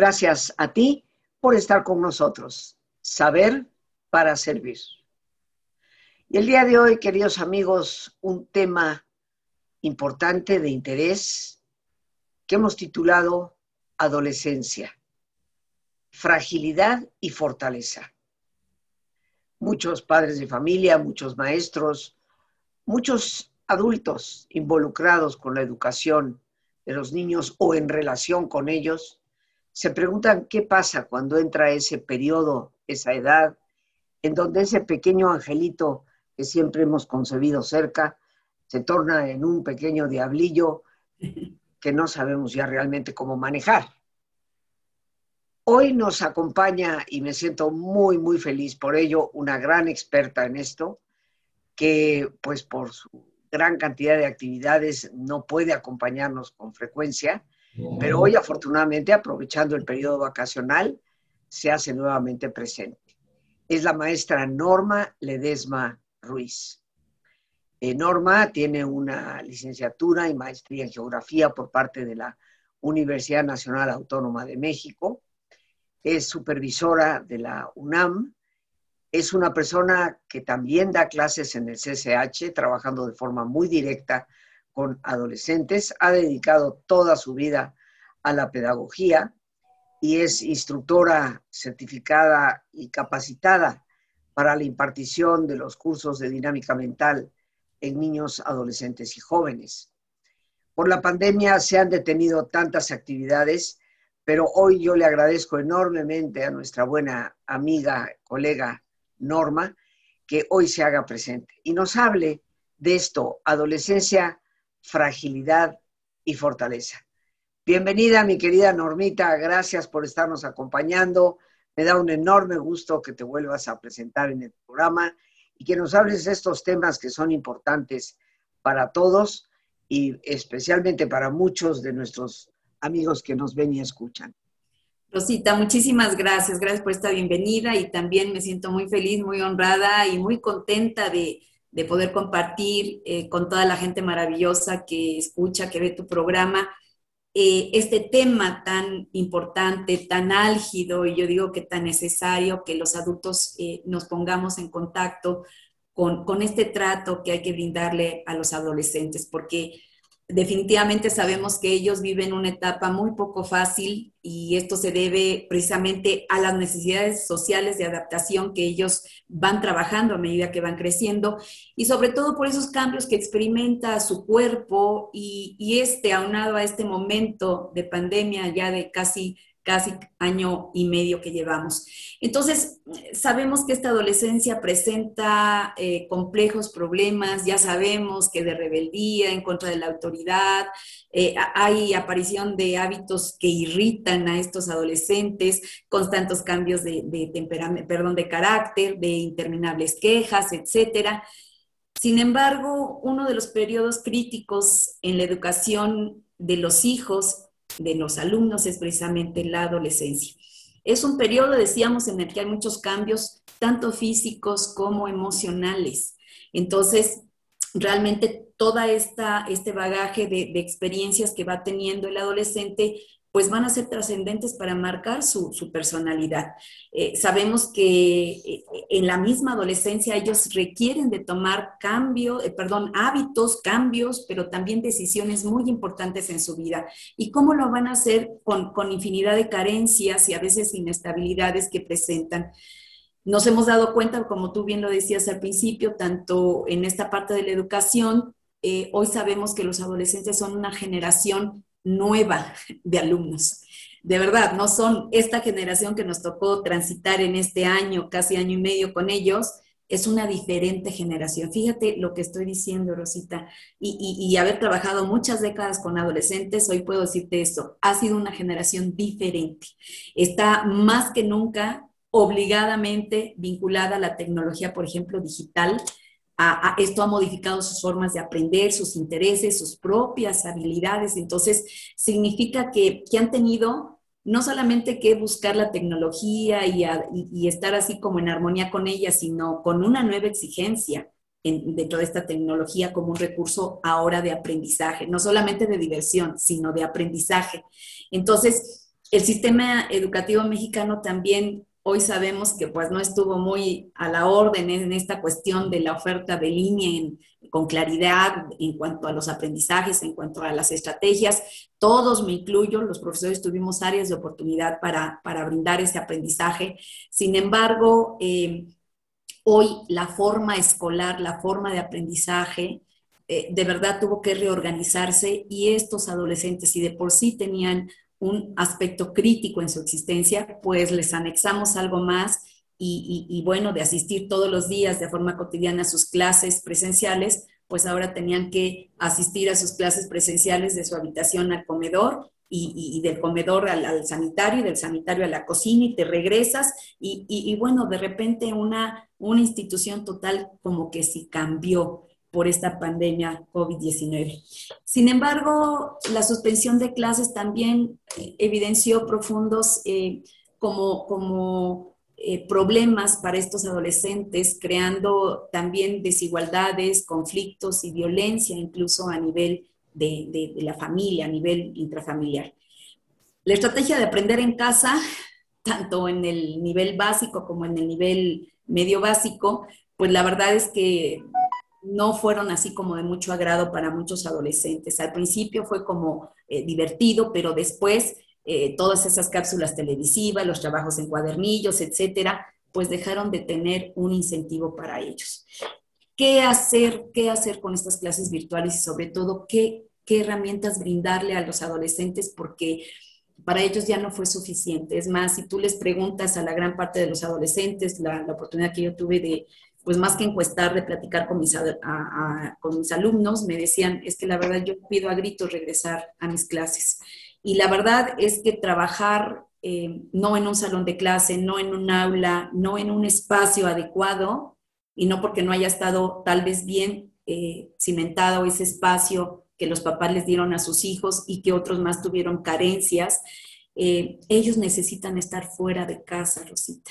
[0.00, 1.04] Gracias a ti
[1.40, 2.78] por estar con nosotros.
[3.02, 3.66] Saber
[4.08, 4.78] para servir.
[6.26, 9.04] Y el día de hoy, queridos amigos, un tema
[9.82, 11.62] importante de interés
[12.46, 13.58] que hemos titulado
[13.98, 14.98] Adolescencia,
[16.08, 18.14] fragilidad y fortaleza.
[19.58, 22.16] Muchos padres de familia, muchos maestros,
[22.86, 26.40] muchos adultos involucrados con la educación
[26.86, 29.19] de los niños o en relación con ellos,
[29.72, 33.56] se preguntan qué pasa cuando entra ese periodo, esa edad,
[34.22, 36.04] en donde ese pequeño angelito
[36.36, 38.18] que siempre hemos concebido cerca
[38.66, 40.82] se torna en un pequeño diablillo
[41.80, 43.88] que no sabemos ya realmente cómo manejar.
[45.64, 50.56] Hoy nos acompaña, y me siento muy, muy feliz por ello, una gran experta en
[50.56, 51.00] esto,
[51.74, 53.08] que pues por su
[53.50, 57.44] gran cantidad de actividades no puede acompañarnos con frecuencia,
[57.98, 61.00] pero hoy afortunadamente, aprovechando el periodo vacacional,
[61.48, 63.16] se hace nuevamente presente.
[63.68, 66.82] Es la maestra Norma Ledesma Ruiz.
[67.80, 72.36] Eh, Norma tiene una licenciatura y maestría en geografía por parte de la
[72.80, 75.22] Universidad Nacional Autónoma de México.
[76.02, 78.34] Es supervisora de la UNAM.
[79.10, 84.26] Es una persona que también da clases en el CCH, trabajando de forma muy directa
[84.72, 85.94] con adolescentes.
[86.00, 87.74] Ha dedicado toda su vida
[88.22, 89.34] a la pedagogía
[90.00, 93.84] y es instructora certificada y capacitada
[94.34, 97.30] para la impartición de los cursos de dinámica mental
[97.80, 99.90] en niños, adolescentes y jóvenes.
[100.74, 103.78] Por la pandemia se han detenido tantas actividades,
[104.24, 108.82] pero hoy yo le agradezco enormemente a nuestra buena amiga, colega
[109.18, 109.76] Norma,
[110.26, 112.42] que hoy se haga presente y nos hable
[112.78, 114.39] de esto, adolescencia,
[114.80, 115.78] fragilidad
[116.24, 117.06] y fortaleza.
[117.64, 121.38] Bienvenida, mi querida Normita, gracias por estarnos acompañando.
[121.76, 125.14] Me da un enorme gusto que te vuelvas a presentar en el programa
[125.56, 128.16] y que nos hables de estos temas que son importantes
[128.62, 129.48] para todos
[129.88, 134.34] y especialmente para muchos de nuestros amigos que nos ven y escuchan.
[135.12, 140.06] Rosita, muchísimas gracias, gracias por esta bienvenida y también me siento muy feliz, muy honrada
[140.06, 141.40] y muy contenta de,
[141.88, 146.68] poder compartir eh, con toda la gente maravillosa que escucha, que ve tu programa.
[147.32, 152.96] Eh, este tema tan importante, tan álgido y yo digo que tan necesario que los
[152.96, 155.44] adultos eh, nos pongamos en contacto
[155.92, 159.80] con, con, este trato que hay que brindarle a los adolescentes, porque
[160.32, 166.26] definitivamente sabemos que ellos viven una etapa muy poco fácil y esto se debe precisamente
[166.28, 171.38] a las necesidades sociales de adaptación que ellos van trabajando a medida que van creciendo
[171.76, 176.84] y sobre todo por esos cambios que experimenta su cuerpo y, este aunado a este
[176.84, 179.38] momento de pandemia ya de casi
[179.70, 181.86] casi año y medio que llevamos.
[182.20, 182.80] Entonces,
[183.12, 189.68] sabemos que esta adolescencia presenta eh, complejos problemas, ya sabemos que de rebeldía en contra
[189.70, 190.66] de la autoridad,
[191.12, 198.16] eh, hay aparición de hábitos que irritan a estos adolescentes, constantes cambios de, de perdón,
[198.16, 201.22] de carácter, de interminables quejas, etcétera.
[201.94, 207.49] Sin embargo, uno de los periodos críticos en la educación de los hijos
[207.80, 210.34] de los alumnos es precisamente la adolescencia.
[210.84, 216.16] Es un periodo, decíamos, en el que hay muchos cambios, tanto físicos como emocionales.
[216.52, 217.22] Entonces,
[217.74, 223.00] realmente toda esta, este bagaje de, de experiencias que va teniendo el adolescente
[223.32, 226.54] pues van a ser trascendentes para marcar su, personalidad.
[226.90, 232.90] Eh, sabemos que eh, en la misma adolescencia ellos requieren de tomar cambio, eh, perdón,
[232.94, 236.86] hábitos, cambios, pero también decisiones muy importantes en su vida.
[237.16, 241.70] ¿Y cómo lo van a hacer con, con infinidad de carencias y a veces inestabilidades
[241.70, 242.50] que presentan?
[243.24, 247.34] Nos hemos dado cuenta, como tú bien lo decías al principio, tanto en esta parte
[247.34, 248.34] de la educación,
[248.92, 252.54] hoy sabemos que los adolescentes son una generación nueva
[252.84, 253.62] de alumnos.
[254.02, 258.52] De verdad, no son esta generación que nos tocó transitar en este año, casi año
[258.58, 259.60] y medio con ellos,
[259.90, 261.52] es una diferente generación.
[261.52, 263.48] Fíjate lo que estoy diciendo, Rosita,
[263.78, 268.30] y, y, haber trabajado muchas décadas con adolescentes, hoy puedo decirte esto, ha sido una
[268.30, 269.66] generación diferente.
[270.14, 275.82] Está más que nunca obligadamente vinculada a la tecnología, por ejemplo, digital,
[276.78, 281.16] esto ha modificado sus formas de aprender, sus intereses, sus propias habilidades.
[281.16, 281.64] Entonces,
[281.96, 288.28] significa que, han tenido no solamente que buscar la tecnología y, estar así como en
[288.28, 291.10] armonía con ella, sino con una nueva exigencia
[291.42, 296.72] dentro de esta tecnología como un recurso ahora de aprendizaje, no solamente de diversión, sino
[296.72, 297.64] de aprendizaje.
[298.10, 304.26] Entonces, el sistema educativo mexicano también hoy sabemos que pues no estuvo muy a la
[304.26, 307.10] orden en esta cuestión de la oferta de línea
[307.50, 311.70] con claridad en cuanto a los aprendizajes, en cuanto a las estrategias.
[311.78, 316.76] Todos, me incluyo, los profesores tuvimos áreas de oportunidad para, brindar ese aprendizaje.
[317.10, 318.66] Sin embargo, eh,
[319.44, 322.82] hoy la forma escolar, la forma de aprendizaje,
[323.26, 327.88] eh, de verdad tuvo que reorganizarse y estos adolescentes, si de por sí tenían
[328.20, 332.44] un aspecto crítico en su existencia, pues les anexamos algo más
[332.82, 337.84] y, bueno, de asistir todos los días de forma cotidiana a sus clases presenciales, pues
[337.84, 343.20] ahora tenían que asistir a sus clases presenciales de su habitación al comedor y, del
[343.20, 346.72] comedor al, sanitario y del sanitario a la cocina y te regresas.
[346.98, 353.44] Y, bueno, de repente una, una institución total como que sí cambió por esta pandemia
[353.52, 354.42] COVID-19.
[354.84, 360.22] Sin embargo, la suspensión de clases también eh, evidenció profundos eh,
[360.58, 369.18] como, como eh, problemas para estos adolescentes, creando también desigualdades, conflictos y violencia incluso a
[369.18, 372.54] nivel de, de la familia, a nivel intrafamiliar.
[373.44, 375.00] La estrategia de aprender en casa,
[375.62, 379.66] tanto en el nivel básico como en el nivel medio básico,
[379.96, 381.24] pues la verdad es que
[381.82, 385.00] no fueron así como de mucho agrado para muchos adolescentes.
[385.00, 390.98] Al principio fue como eh, divertido, pero después eh, todas esas cápsulas televisivas, los trabajos
[390.98, 395.46] en cuadernillos, etcétera, pues dejaron de tener un incentivo para ellos.
[396.16, 401.34] ¿Qué hacer, qué hacer con estas clases virtuales y sobre todo qué, qué herramientas brindarle
[401.34, 402.32] a los adolescentes?
[402.36, 402.84] Porque
[403.44, 404.98] para ellos ya no fue suficiente.
[404.98, 408.74] Es más, si tú les preguntas a la gran parte de los adolescentes, la oportunidad
[408.74, 409.46] que yo tuve de,
[409.84, 411.56] pues más que encuestar, de platicar con mis,
[412.60, 416.28] con mis alumnos, me decían, es que la verdad yo pido a gritos regresar a
[416.28, 416.98] mis clases.
[417.42, 421.74] Y la verdad es que trabajar eh, no en un salón de clase, no en
[421.74, 424.58] un aula, no en un espacio adecuado,
[424.94, 429.80] y no porque no haya estado tal vez bien eh, cimentado ese espacio que los
[429.80, 433.22] papás les dieron a sus hijos y que otros más tuvieron carencias,
[433.74, 436.90] eh, ellos necesitan estar fuera de casa, Rosita.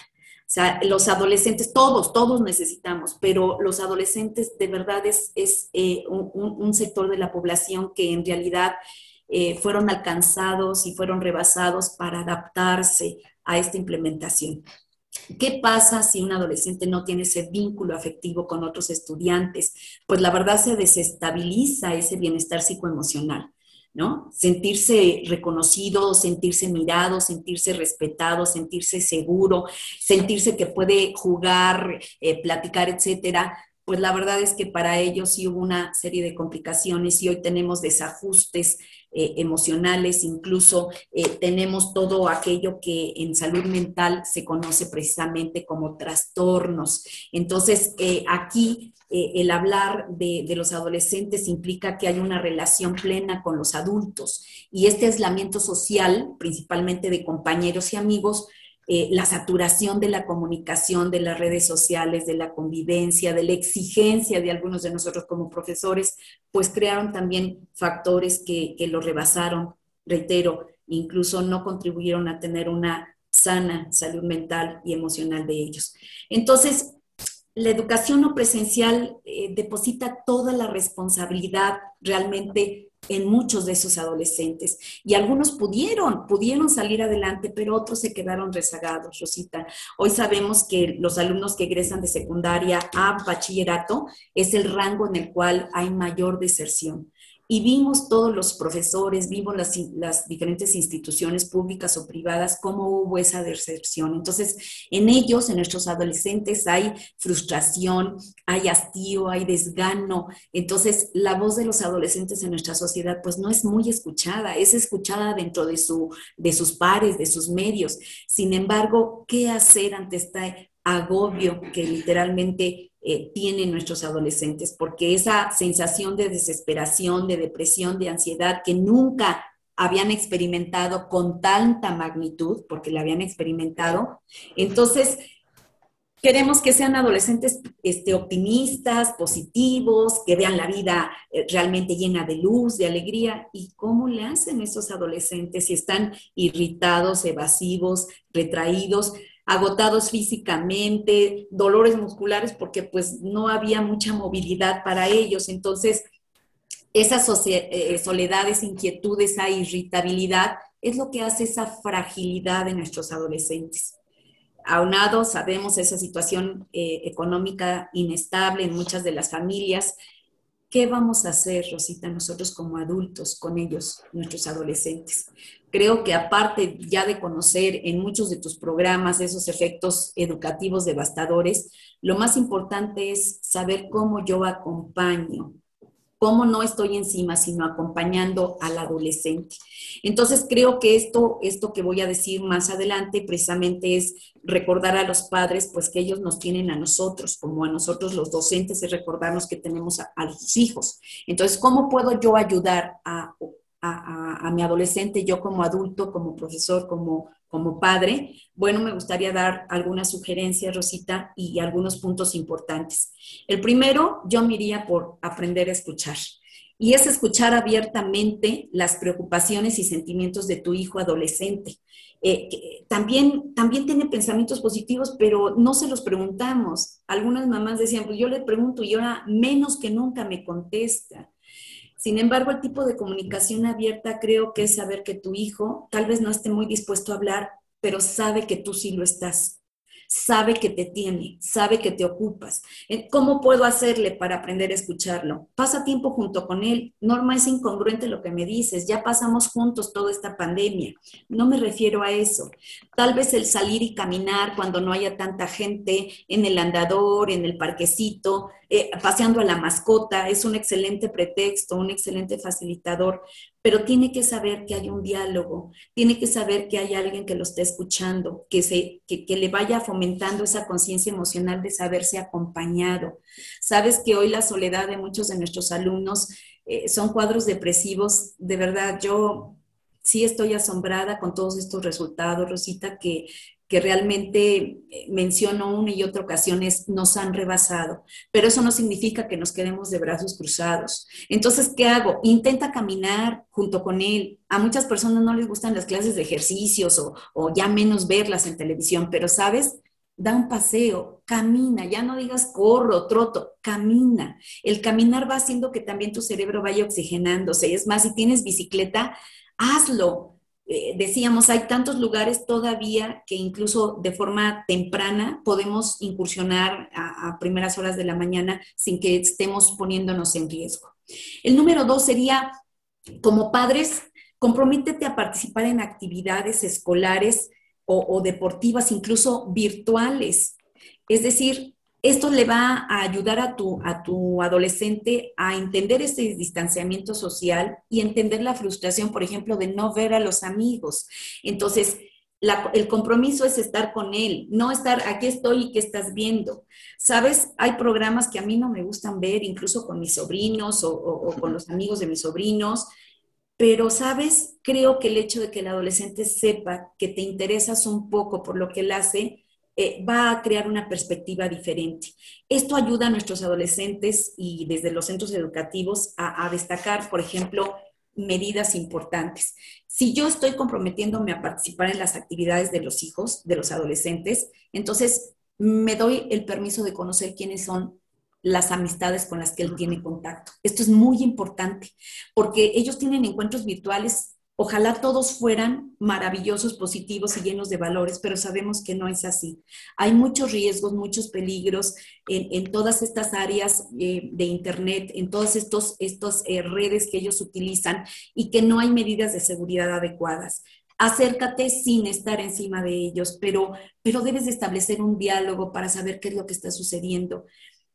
[0.50, 6.74] Sea, los adolescentes, todos, todos necesitamos, pero los adolescentes de verdad es, es eh, un,
[6.74, 8.74] sector de la población que en realidad
[9.28, 14.63] eh, fueron alcanzados y fueron rebasados para adaptarse a esta implementación.
[15.38, 19.75] ¿Qué pasa si un adolescente no tiene ese vínculo afectivo con otros estudiantes?
[20.07, 23.54] Pues la verdad se desestabiliza ese bienestar psicoemocional.
[23.94, 24.30] ¿No?
[24.31, 29.65] Sentirse reconocido, sentirse mirado, sentirse respetado, sentirse seguro,
[30.00, 33.57] sentirse que puede jugar, eh, platicar, etcétera.
[33.89, 37.41] Pues la verdad es que para ellos sí hubo una serie de complicaciones y hoy
[37.41, 38.77] tenemos desajustes
[39.12, 45.97] eh, emocionales, incluso eh, tenemos todo aquello que en salud mental se conoce precisamente como
[45.97, 47.03] trastornos.
[47.31, 47.95] Entonces,
[48.27, 53.74] aquí eh, el hablar de, los adolescentes implica que hay una relación plena con los
[53.74, 58.50] adultos y este aislamiento social, principalmente de compañeros y amigos,
[58.91, 63.53] eh, la saturación de la comunicación, de las redes sociales, de la convivencia, de la
[63.53, 66.17] exigencia de algunos de nosotros como profesores,
[66.50, 69.75] pues crearon también factores que, que lo rebasaron,
[70.08, 75.93] reitero, incluso no contribuyeron a tener una sana salud mental y emocional de ellos.
[76.27, 76.96] Entonces,
[77.53, 84.77] la educación no presencial eh, deposita toda la responsabilidad realmente en muchos de esos adolescentes.
[85.03, 89.65] Y algunos pudieron, pudieron salir adelante, pero otros se quedaron rezagados, Rosita.
[89.98, 95.15] Hoy sabemos que los alumnos que egresan de secundaria a bachillerato es el rango en
[95.15, 97.12] el cual hay mayor deserción
[97.51, 103.41] y vimos todos los profesores, vimos las, diferentes instituciones públicas o privadas, cómo hubo esa
[103.41, 104.13] deserción.
[104.13, 110.27] Entonces, en ellos, en nuestros adolescentes, hay frustración, hay hastío, hay desgano.
[110.53, 114.75] Entonces, la voz de los adolescentes en nuestra sociedad, pues no es muy escuchada, es
[114.75, 117.98] escuchada dentro de, su, de sus pares, de sus medios.
[118.27, 125.51] Sin embargo, ¿qué hacer ante este agobio que literalmente eh, tienen nuestros adolescentes, porque esa
[125.51, 129.45] sensación de desesperación, de depresión, de ansiedad que nunca
[129.77, 134.21] habían experimentado con tanta magnitud, porque la habían experimentado,
[134.57, 135.17] entonces
[136.21, 142.36] queremos que sean adolescentes este, optimistas, positivos, que vean la vida eh, realmente llena de
[142.36, 143.48] luz, de alegría.
[143.53, 149.13] ¿Y cómo le hacen esos adolescentes si están irritados, evasivos, retraídos?
[149.50, 155.50] Agotados físicamente, dolores musculares, porque pues no había mucha movilidad para ellos.
[155.50, 156.03] Entonces,
[156.94, 163.96] esas eh, soledades, inquietudes, esa irritabilidad, es lo que hace esa fragilidad de nuestros adolescentes.
[164.65, 169.96] Aunado, sabemos esa situación eh, económica inestable en muchas de las familias.
[170.70, 175.25] ¿Qué vamos a hacer, Rosita, nosotros como adultos con ellos, nuestros adolescentes?
[175.72, 181.72] Creo que aparte ya de conocer en muchos de tus programas esos efectos educativos devastadores,
[182.02, 185.54] lo más importante es saber cómo yo acompaño
[186.20, 189.56] cómo no estoy encima, sino acompañando al adolescente.
[190.04, 195.08] Entonces, creo que esto, esto que voy a decir más adelante precisamente es recordar a
[195.08, 198.92] los padres, pues que ellos nos tienen a nosotros, como a nosotros los docentes, es
[198.92, 201.00] recordarnos que tenemos a, a sus hijos.
[201.26, 203.34] Entonces, ¿cómo puedo yo ayudar a,
[203.81, 209.65] a, mi adolescente, yo como adulto, como profesor, como, como padre, bueno, me gustaría dar
[209.69, 213.13] algunas sugerencias, Rosita, y algunos puntos importantes.
[213.48, 216.17] El primero, yo me iría por aprender a escuchar.
[216.77, 221.77] Y es escuchar abiertamente las preocupaciones y sentimientos de tu hijo adolescente.
[222.21, 227.01] Eh, también, también tiene pensamientos positivos, pero no se los preguntamos.
[227.07, 231.29] Algunas mamás decían, pues yo le pregunto y ahora menos que nunca me contesta.
[232.00, 236.08] Sin embargo, el tipo de comunicación abierta creo que es saber que tu hijo tal
[236.08, 237.51] vez no esté muy dispuesto a hablar,
[237.82, 239.59] pero sabe que tú sí lo estás
[240.10, 242.63] sabe que te tiene, sabe que te ocupas.
[242.89, 245.50] Eh, ¿Cómo puedo hacerle para aprender a escucharlo?
[245.54, 246.96] Pasa tiempo junto con él.
[247.00, 248.88] Norma, es incongruente lo que me dices.
[248.88, 250.96] Ya pasamos juntos toda esta pandemia.
[251.28, 252.50] No me refiero a eso.
[252.96, 257.46] Tal vez el salir y caminar cuando no haya tanta gente en el andador, en
[257.46, 263.22] el parquecito, eh, paseando a la mascota, es un excelente pretexto, un excelente facilitador
[263.62, 267.36] pero tiene que saber que hay un diálogo, tiene que saber que hay alguien que
[267.36, 273.20] lo está escuchando, que, se, que, le vaya fomentando esa conciencia emocional de saberse acompañado.
[273.60, 276.30] Sabes que hoy la soledad de muchos de nuestros alumnos
[276.66, 279.56] eh, son cuadros depresivos, de verdad, yo
[280.01, 283.28] sí estoy asombrada con todos estos resultados, Rosita, que,
[283.70, 289.28] que realmente eh, menciono una y otra ocasiones nos han rebasado, pero eso no significa
[289.28, 291.08] que nos quedemos de brazos cruzados.
[291.30, 292.20] Entonces, ¿qué hago?
[292.24, 294.40] Intenta caminar junto con él.
[294.50, 298.48] A muchas personas no les gustan las clases de ejercicios o, o ya menos verlas
[298.48, 299.80] en televisión, pero sabes,
[300.18, 304.40] da un paseo, camina, ya no digas corro, troto, camina.
[304.64, 307.74] El caminar va haciendo que también tu cerebro vaya oxigenándose.
[307.74, 309.16] Es más, si tienes bicicleta,
[309.58, 310.38] hazlo
[310.72, 317.80] eh, decíamos, hay tantos lugares todavía que incluso de forma temprana podemos incursionar a, primeras
[317.80, 320.94] horas de la mañana sin que estemos poniéndonos en riesgo.
[321.42, 322.52] El número dos sería,
[323.24, 324.04] como padres,
[324.38, 327.50] comprométete a participar en actividades escolares
[327.92, 330.56] o deportivas, incluso virtuales.
[331.08, 336.36] Es decir, esto le va a ayudar a tu, a tu adolescente a entender este
[336.36, 341.08] distanciamiento social y entender la frustración, por ejemplo, de no ver a los amigos.
[341.44, 341.98] Entonces,
[342.74, 346.63] el compromiso es estar con él, no estar aquí estoy y qué estás viendo.
[346.98, 350.94] Sabes, hay programas que a mí no me gustan ver, incluso con mis sobrinos o,
[350.94, 352.88] o con los amigos de mis sobrinos,
[353.58, 358.10] pero sabes, creo que el hecho de que el adolescente sepa que te interesas un
[358.10, 359.44] poco por lo que él hace,
[359.76, 362.10] eh, va a crear una perspectiva diferente.
[362.50, 367.76] Esto ayuda a nuestros adolescentes y desde los centros educativos a, destacar, por ejemplo,
[368.16, 369.56] medidas importantes.
[369.88, 374.52] Si yo estoy comprometiéndome a participar en las actividades de los hijos, de los adolescentes,
[374.74, 378.00] entonces me doy el permiso de conocer quiénes son
[378.42, 380.52] las amistades con las que él tiene contacto.
[380.64, 381.92] Esto es muy importante
[382.34, 388.36] porque ellos tienen encuentros virtuales Ojalá todos fueran maravillosos, positivos y llenos de valores, pero
[388.36, 389.63] sabemos que no es así.
[389.96, 391.96] Hay muchos riesgos, muchos peligros
[392.28, 397.39] en, todas estas áreas eh, de Internet, en todas estas estos, eh, redes que ellos
[397.39, 398.04] utilizan
[398.36, 400.63] y que no hay medidas de seguridad adecuadas
[400.98, 406.20] acércate sin estar encima de ellos, pero, pero debes de establecer un diálogo para saber
[406.20, 407.46] qué es lo que está sucediendo.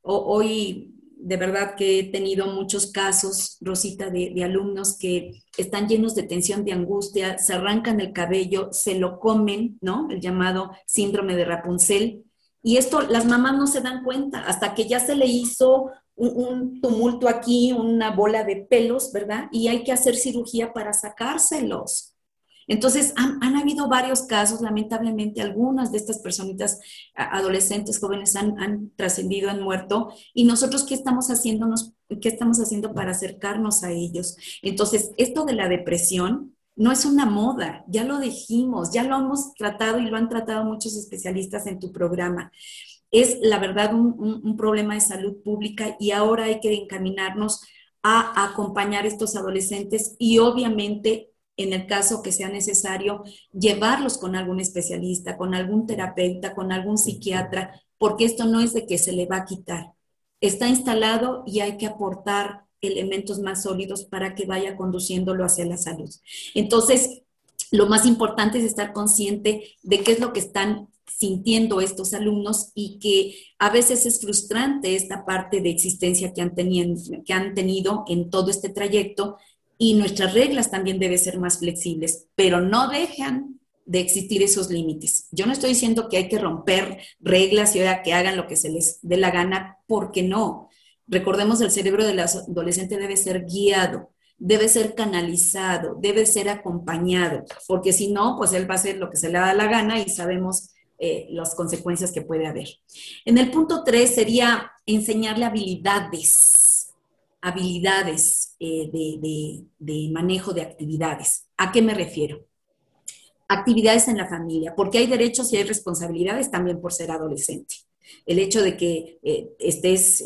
[0.01, 0.95] hoy
[1.25, 6.67] de verdad que he tenido muchos casos, Rosita, de, alumnos que están llenos de tensión,
[6.67, 10.07] de angustia, se arrancan el cabello, se lo comen, ¿no?
[10.11, 12.25] El llamado síndrome de Rapunzel.
[12.63, 16.83] Y esto las mamás no se dan cuenta hasta que ya se le hizo un,
[16.83, 19.49] tumulto aquí, una bola de pelos, ¿verdad?
[19.51, 22.14] Y hay que hacer cirugía para sacárselos.
[22.67, 26.81] Entonces, han, habido varios casos, lamentablemente, algunas de estas personitas,
[27.15, 33.13] adolescentes, jóvenes, han, trascendido, han muerto, y nosotros, ¿qué estamos haciéndonos, qué estamos haciendo para
[33.13, 34.37] acercarnos a ellos?
[34.63, 39.55] Entonces, esto de la depresión no es una moda, ya lo dijimos, ya lo hemos
[39.55, 42.51] tratado y lo han tratado muchos especialistas en tu programa.
[43.11, 47.61] Es, la verdad, un, un problema de salud pública y ahora hay que encaminarnos
[48.03, 54.37] a acompañar a estos adolescentes y obviamente en el caso que sea necesario, llevarlos con
[54.37, 59.13] algún especialista, con algún terapeuta, con algún psiquiatra, porque esto no es de que se
[59.13, 59.93] le va a quitar.
[60.41, 65.77] Está instalado y hay que aportar elementos más sólidos para que vaya conduciéndolo hacia la
[65.77, 66.11] salud.
[66.55, 67.23] Entonces,
[67.71, 72.73] lo más importante es estar consciente de qué es lo que están sintiendo estos alumnos
[72.75, 76.95] y que a veces es frustrante esta parte de existencia que han, tenido,
[77.25, 79.37] que han tenido en todo este trayecto
[79.79, 85.29] y nuestras reglas también deben ser más flexibles, pero no dejan de existir esos límites.
[85.31, 88.57] Yo no estoy diciendo que hay que romper reglas y ahora que hagan lo que
[88.57, 90.69] se les dé la gana, porque no.
[91.07, 97.93] Recordemos, el cerebro del adolescente debe ser guiado, debe ser canalizado, debe ser acompañado, porque
[97.93, 100.09] si no, pues él va a hacer lo que se le da la gana y
[100.09, 102.69] sabemos eh, las consecuencias que puede haber.
[103.25, 106.93] En el punto tres sería enseñarle habilidades,
[107.43, 108.91] habilidades eh,
[109.79, 111.49] de, manejo de actividades.
[111.57, 112.47] ¿A qué me refiero?
[113.49, 117.77] Actividades en la familia, porque hay derechos y hay responsabilidades también por ser adolescente.
[118.27, 120.23] El hecho de que eh, estés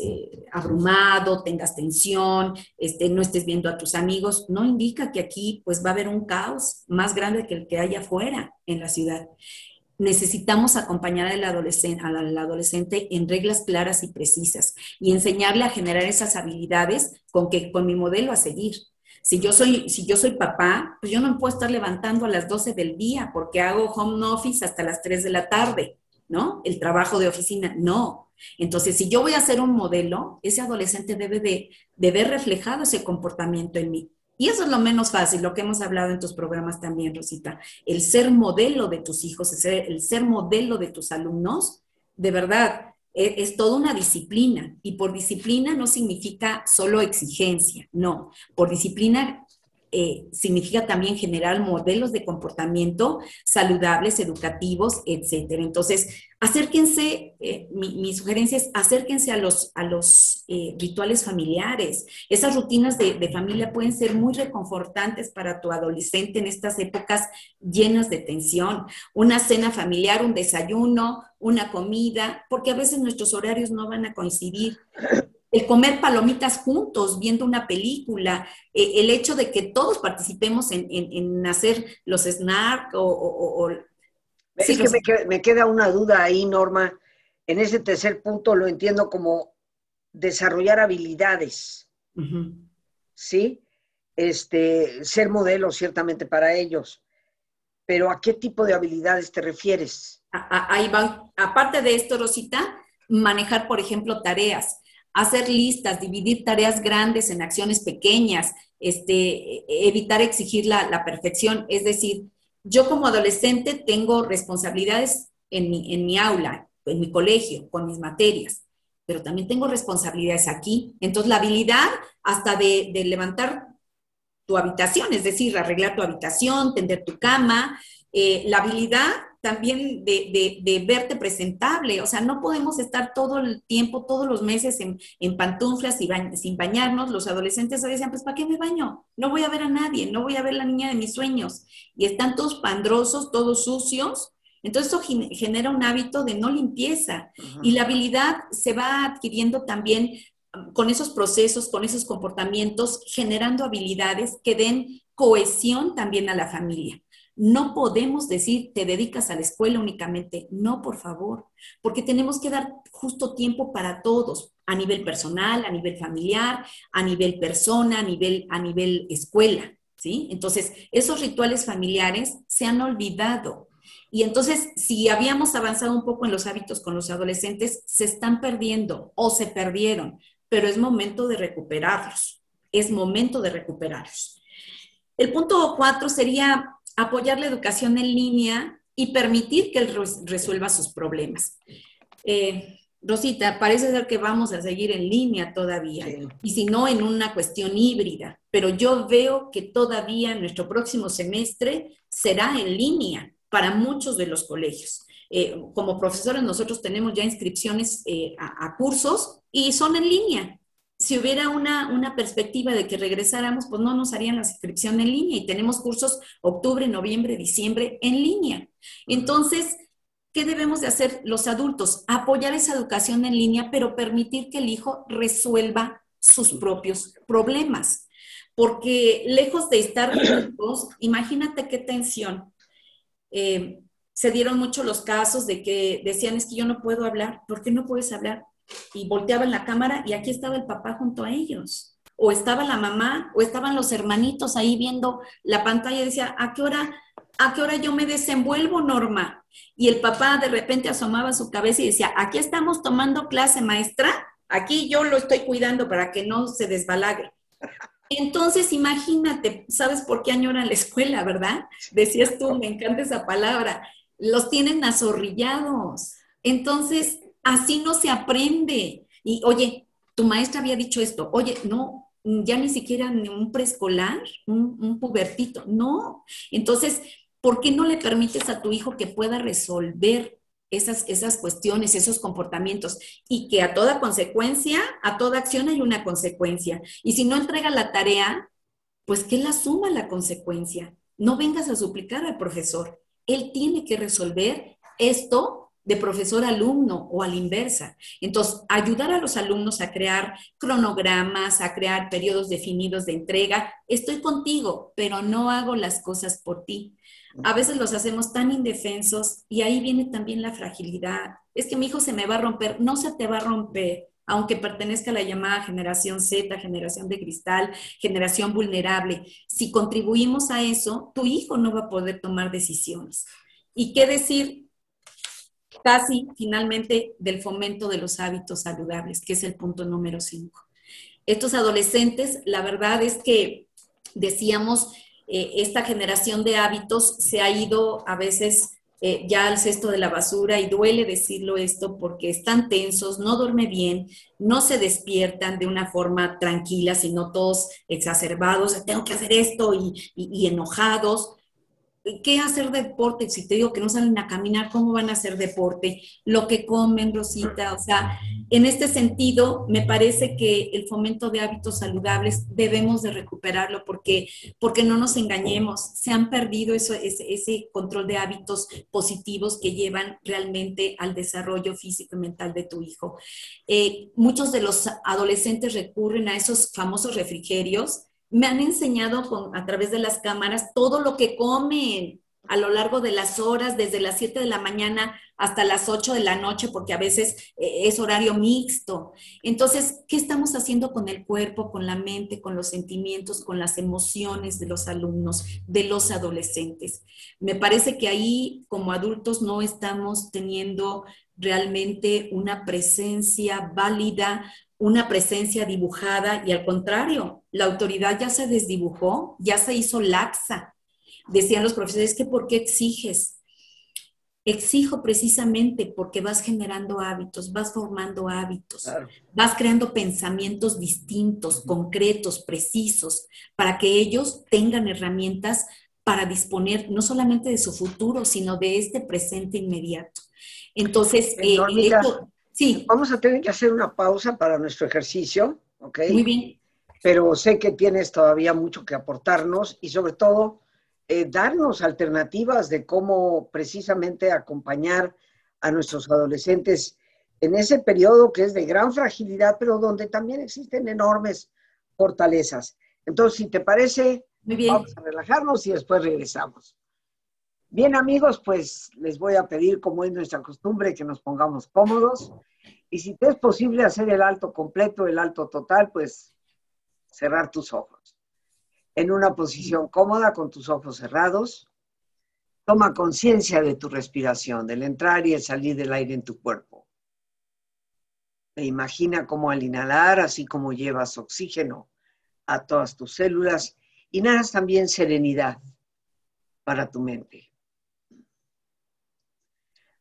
[0.51, 5.83] abrumado, tengas tensión, este, no estés viendo a tus amigos, no indica que aquí pues
[5.83, 9.27] va a haber un caos más grande que el que hay afuera en la ciudad
[9.99, 16.35] necesitamos acompañar al adolescente, adolescente en reglas claras y precisas y enseñarle a generar esas
[16.35, 18.75] habilidades con, que, con mi modelo a seguir.
[19.21, 22.47] Si yo, soy, si yo soy papá, pues yo no puedo estar levantando a las
[22.47, 26.61] 12 del día porque hago home office hasta las 3 de la tarde, ¿no?
[26.63, 28.31] El trabajo de oficina, no.
[28.57, 32.83] Entonces, si yo voy a ser un modelo, ese adolescente debe de, de ver reflejado
[32.83, 34.11] ese comportamiento en mí.
[34.41, 37.59] Y eso es lo menos fácil, lo que hemos hablado en tus programas también, Rosita.
[37.85, 41.83] El ser modelo de tus hijos, el ser, modelo de tus alumnos,
[42.15, 44.77] de verdad, es, es, toda una disciplina.
[44.81, 48.31] Y por disciplina no significa solo exigencia, no.
[48.55, 49.45] Por disciplina
[49.91, 55.63] eh, significa también generar modelos de comportamiento saludables, educativos, etcétera.
[55.63, 62.05] Entonces, acérquense, eh, mi, sugerencia es acérquense a los, a los eh, rituales familiares.
[62.29, 67.27] Esas rutinas de, de, familia pueden ser muy reconfortantes para tu adolescente en estas épocas
[67.59, 68.85] llenas de tensión.
[69.13, 74.13] Una cena familiar, un desayuno, una comida, porque a veces nuestros horarios no van a
[74.13, 74.79] coincidir
[75.51, 81.45] el comer palomitas juntos, viendo una película, eh, el hecho de que todos participemos en,
[81.47, 83.69] hacer los snacks o...
[84.59, 86.97] es que me, queda, una duda ahí, Norma.
[87.47, 89.55] En ese tercer punto lo entiendo como
[90.11, 91.89] desarrollar habilidades,
[93.13, 93.63] ¿sí?
[94.15, 97.01] Este, ser modelo ciertamente para ellos.
[97.85, 100.23] Pero ¿a qué tipo de habilidades te refieres?
[100.31, 101.31] Ahí van.
[101.35, 104.79] Aparte de esto, Rosita, manejar, por ejemplo, tareas
[105.13, 111.65] hacer listas, dividir tareas grandes en acciones pequeñas, este, evitar exigir la, perfección.
[111.69, 112.25] Es decir,
[112.63, 117.99] yo como adolescente tengo responsabilidades en mi, en mi aula, en mi colegio, con mis
[117.99, 118.63] materias,
[119.05, 120.95] pero también tengo responsabilidades aquí.
[120.99, 121.89] Entonces, la habilidad
[122.23, 123.67] hasta de, de levantar
[124.45, 127.79] tu habitación, es decir, arreglar tu habitación, tender tu cama,
[128.11, 132.01] eh, la habilidad también de, verte presentable.
[132.01, 136.57] O sea, no podemos estar todo el tiempo, todos los meses en, pantuflas y sin
[136.57, 137.09] bañarnos.
[137.09, 139.05] Los adolescentes a decían, pues ¿para qué me baño?
[139.15, 141.65] No voy a ver a nadie, no voy a ver la niña de mis sueños.
[141.95, 144.33] Y están todos pandrosos, todos sucios.
[144.61, 147.31] Entonces eso genera un hábito de no limpieza.
[147.63, 150.19] Y la habilidad se va adquiriendo también
[150.53, 156.49] um, con esos procesos, con esos comportamientos, generando habilidades que den cohesión también a la
[156.49, 157.01] familia.
[157.41, 160.49] No podemos decir, te dedicas a la escuela únicamente.
[160.51, 161.45] No, por favor,
[161.81, 167.01] porque tenemos que dar justo tiempo para todos, a nivel personal, a nivel familiar, a
[167.01, 169.73] nivel persona, a nivel, a nivel escuela.
[169.95, 170.27] ¿sí?
[170.31, 173.69] Entonces, esos rituales familiares se han olvidado.
[174.11, 178.41] Y entonces, si habíamos avanzado un poco en los hábitos con los adolescentes, se están
[178.41, 182.43] perdiendo o se perdieron, pero es momento de recuperarlos.
[182.73, 184.43] Es momento de recuperarlos.
[185.19, 190.89] El punto cuatro sería apoyar la educación en línea y permitir que él resuelva sus
[190.89, 191.57] problemas.
[192.23, 196.05] Eh, Rosita, parece ser que vamos a seguir en línea todavía,
[196.43, 201.97] y si no en una cuestión híbrida, pero yo veo que todavía nuestro próximo semestre
[202.09, 205.05] será en línea para muchos de los colegios.
[205.29, 210.58] Eh, como profesores nosotros tenemos ya inscripciones eh, a, cursos y son en línea
[211.09, 215.07] si hubiera una, una, perspectiva de que regresáramos, pues no nos harían la inscripción en
[215.07, 218.69] línea y tenemos cursos octubre, noviembre, diciembre en línea.
[219.07, 219.75] Entonces,
[220.33, 222.03] ¿qué debemos de hacer los adultos?
[222.07, 228.07] Apoyar esa educación en línea, pero permitir que el hijo resuelva sus propios problemas.
[228.53, 232.53] porque lejos de estar juntos, imagínate qué tensión.
[233.31, 233.79] Eh,
[234.13, 237.63] se dieron mucho los casos de que decían, es que yo no puedo hablar, ¿por
[237.63, 238.45] qué no puedes hablar?
[238.93, 241.97] Y volteaban la cámara y aquí estaba el papá junto a ellos.
[242.15, 246.53] O estaba la mamá, o estaban los hermanitos ahí viendo la pantalla y decía, ¿a
[246.53, 246.93] qué hora,
[247.37, 249.45] a qué hora yo me desenvuelvo, Norma?
[249.75, 254.09] Y el papá de repente asomaba su cabeza y decía, aquí estamos tomando clase, maestra,
[254.49, 257.31] aquí yo lo estoy cuidando para que no se desbalagre.
[258.09, 261.65] Entonces, imagínate, ¿sabes por qué añoran la escuela, verdad?
[261.91, 263.81] Decías tú, me encanta esa palabra
[264.19, 266.15] los tienen azorrillados.
[266.43, 269.07] Entonces, así no se aprende.
[269.23, 274.77] Y oye, tu maestra había dicho esto, oye, no, ya ni siquiera un preescolar, un,
[274.81, 276.23] un pubertito, no.
[276.51, 277.01] Entonces,
[277.41, 280.39] ¿por qué no le permites a tu hijo que pueda resolver
[280.71, 286.03] esas, esas cuestiones, esos comportamientos y que a toda consecuencia, a toda acción hay una
[286.03, 286.81] consecuencia.
[287.03, 288.49] Y si no entrega la tarea,
[289.05, 290.95] pues que la suma la consecuencia.
[291.17, 295.58] No vengas a suplicar al profesor él tiene que resolver esto
[295.89, 297.97] de profesor-alumno o a inversa.
[298.21, 303.73] Entonces, ayudar a los alumnos a crear cronogramas, a crear periodos definidos de entrega.
[303.87, 306.95] Estoy contigo, pero no hago las cosas por ti.
[307.43, 311.37] A veces los hacemos tan indefensos y ahí viene también la fragilidad.
[311.55, 314.09] Es que mi hijo se me va a romper, no se te va a romper,
[314.27, 319.25] aunque pertenezca a la llamada generación Z, generación de cristal, generación vulnerable.
[319.47, 323.25] Si contribuimos a eso, tu hijo no va a poder tomar decisiones.
[323.73, 324.68] ¿Y qué decir
[325.83, 330.59] casi finalmente del fomento de los hábitos saludables, que es el punto número 5?
[331.25, 333.67] Estos adolescentes, la verdad es que
[334.15, 334.93] decíamos,
[335.27, 339.97] eh, esta generación de hábitos se ha ido a veces eh, ya al cesto de
[339.97, 345.57] la basura y duele decirlo esto porque están tensos, no duerme bien, no se despiertan
[345.57, 349.73] de una forma tranquila, sino todos exacerbados, tengo que hacer esto
[350.15, 351.38] y enojados.
[352.23, 353.29] ¿Qué hacer deporte?
[353.29, 356.01] Si te digo que no salen a caminar, ¿cómo van a hacer deporte?
[356.25, 357.73] Lo que comen, Rosita.
[357.73, 358.19] O sea,
[358.49, 364.29] en este sentido, me parece que el fomento de hábitos saludables debemos de recuperarlo porque,
[364.59, 365.91] porque no nos engañemos.
[365.95, 372.15] Se han perdido eso, ese, control de hábitos positivos que llevan realmente al desarrollo físico
[372.15, 373.17] y mental de tu hijo.
[373.67, 379.65] Eh, muchos de los adolescentes recurren a esos famosos refrigerios me han enseñado con, a
[379.65, 383.99] través de las cámaras todo lo que comen a lo largo de las horas, desde
[383.99, 387.87] las 7 de la mañana hasta las 8 de la noche, porque a veces eh,
[387.87, 389.13] es horario mixto.
[389.43, 393.77] Entonces, ¿qué estamos haciendo con el cuerpo, con la mente, con los sentimientos, con las
[393.77, 397.03] emociones de los alumnos, de los adolescentes?
[397.39, 401.05] Me parece que ahí como adultos no estamos teniendo
[401.37, 409.35] realmente una presencia válida, una presencia dibujada y al contrario, la autoridad ya se desdibujó,
[409.37, 410.73] ya se hizo laxa.
[411.27, 413.41] Decían los profesores que ¿por qué exiges?
[414.45, 418.89] Exijo precisamente porque vas generando hábitos, vas formando hábitos,
[419.33, 425.67] vas creando pensamientos distintos, concretos, precisos, para que ellos tengan herramientas
[426.05, 430.21] para disponer no solamente de su futuro, sino de este presente inmediato.
[430.73, 431.57] Entonces, eh,
[432.59, 432.83] Sí.
[432.89, 435.99] Vamos a tener que hacer una pausa para nuestro ejercicio, ¿ok?
[436.11, 436.59] Muy bien.
[437.01, 440.59] Pero sé que tienes todavía mucho que aportarnos y sobre todo
[441.07, 445.15] eh, darnos alternativas de cómo precisamente acompañar
[445.61, 446.97] a nuestros adolescentes
[447.39, 451.49] en ese periodo que es de gran fragilidad, pero donde también existen enormes
[451.95, 452.77] fortalezas.
[453.05, 456.75] Entonces, si te parece, vamos a relajarnos y después regresamos.
[457.71, 462.33] Bien amigos, pues les voy a pedir, como es nuestra costumbre, que nos pongamos cómodos.
[462.89, 466.33] Y si te es posible hacer el alto completo, el alto total, pues
[467.05, 468.17] cerrar tus ojos.
[468.95, 471.69] En una posición cómoda, con tus ojos cerrados,
[472.65, 476.87] toma conciencia de tu respiración, del entrar y el salir del aire en tu cuerpo.
[478.55, 481.87] E imagina cómo al inhalar, así como llevas oxígeno
[482.47, 483.77] a todas tus células,
[484.09, 485.59] inhalas también serenidad
[486.63, 487.48] para tu mente.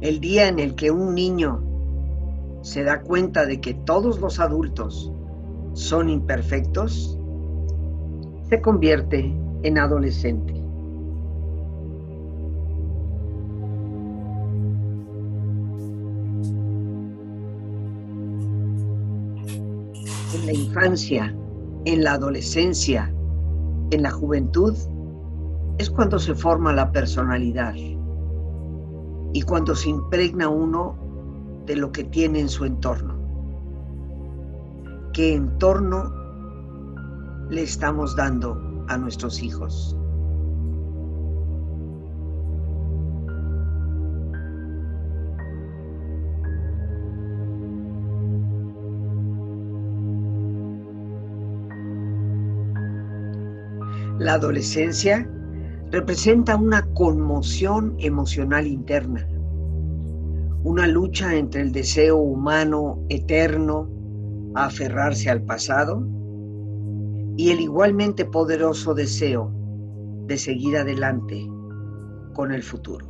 [0.00, 1.62] El día en el que un niño
[2.62, 5.12] se da cuenta de que todos los adultos
[5.74, 7.18] son imperfectos,
[8.48, 10.54] se convierte en adolescente.
[20.34, 21.34] En la infancia,
[21.84, 23.12] en la adolescencia,
[23.90, 24.76] en la juventud,
[25.78, 27.74] es cuando se forma la personalidad
[29.32, 30.96] y cuando se impregna uno
[31.66, 33.18] de lo que tiene en su entorno.
[35.12, 36.12] ¿Qué entorno
[37.48, 39.96] le estamos dando a nuestros hijos?
[54.18, 55.26] La adolescencia
[55.90, 59.26] representa una conmoción emocional interna,
[60.62, 63.88] una lucha entre el deseo humano eterno
[64.54, 66.06] a aferrarse al pasado
[67.36, 69.52] y el igualmente poderoso deseo
[70.26, 71.44] de seguir adelante
[72.34, 73.09] con el futuro.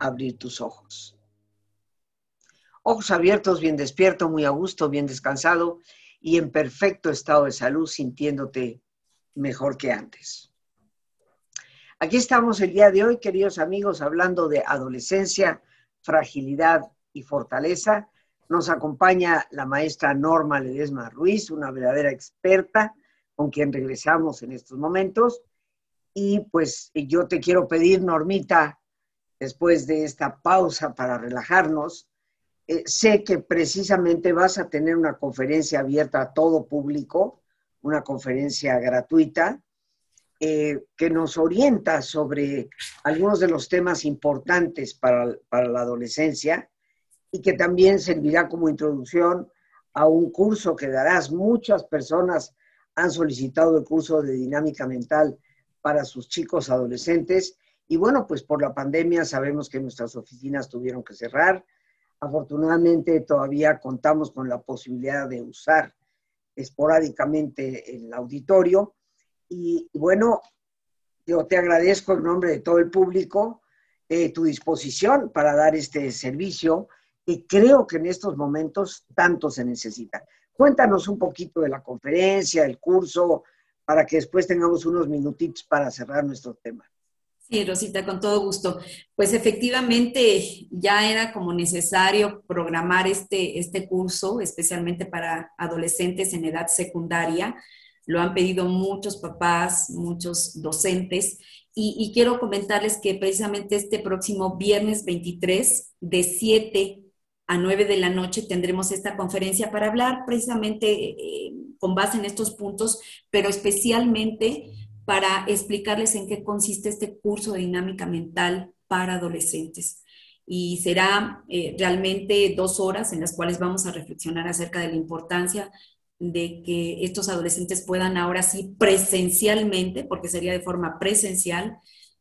[0.00, 1.16] abrir tus ojos.
[2.82, 5.78] Ojos abiertos, bien despierto, muy a gusto, bien descansado
[6.20, 8.80] y en perfecto estado de salud, sintiéndote
[9.34, 10.50] mejor que antes.
[11.98, 15.62] Aquí estamos el día de hoy, queridos amigos, hablando de adolescencia,
[16.00, 18.08] fragilidad y fortaleza.
[18.48, 22.94] Nos acompaña la maestra Norma Ledesma Ruiz, una verdadera experta
[23.34, 25.42] con quien regresamos en estos momentos.
[26.14, 28.79] Y pues yo te quiero pedir, Normita,
[29.40, 32.06] después de esta pausa para relajarnos,
[32.66, 37.40] eh, sé que precisamente vas a tener una conferencia abierta a todo público,
[37.82, 39.60] una conferencia gratuita,
[40.38, 42.68] eh, que nos orienta sobre
[43.02, 46.70] algunos de los temas importantes para, para la adolescencia
[47.30, 49.50] y que también servirá como introducción
[49.94, 51.30] a un curso que darás.
[51.30, 52.54] Muchas personas
[52.94, 55.38] han solicitado el curso de dinámica mental
[55.80, 57.58] para sus chicos adolescentes
[57.92, 61.64] y bueno, pues por la pandemia sabemos que nuestras oficinas tuvieron que cerrar.
[62.20, 65.92] Afortunadamente todavía contamos con la posibilidad de usar
[66.54, 68.94] esporádicamente el auditorio.
[69.48, 70.40] Y, bueno,
[71.26, 73.62] yo te agradezco en nombre de todo el público
[74.08, 76.86] eh, tu disposición para dar este servicio
[77.26, 80.24] que creo que en estos momentos tanto se necesita.
[80.52, 83.42] Cuéntanos un poquito de la conferencia, el curso,
[83.84, 86.88] para que después tengamos unos minutitos para cerrar nuestro tema.
[87.66, 88.78] Rosita, con todo gusto.
[89.16, 96.68] Pues efectivamente ya era como necesario programar este, este curso, especialmente para adolescentes en edad
[96.68, 97.56] secundaria.
[98.06, 101.38] Lo han pedido muchos papás, muchos docentes.
[101.74, 107.02] Y, quiero comentarles que precisamente este próximo viernes 23, de 7
[107.46, 112.24] a 9 de la noche, tendremos esta conferencia para hablar precisamente eh, con base en
[112.24, 114.79] estos puntos, pero especialmente
[115.10, 120.04] para explicarles en qué consiste este curso de dinámica mental para adolescentes.
[120.46, 124.94] Y será eh, realmente dos horas en las cuales vamos a reflexionar acerca de la
[124.94, 125.72] importancia
[126.20, 131.78] de que estos adolescentes puedan ahora sí presencialmente, porque sería de forma presencial,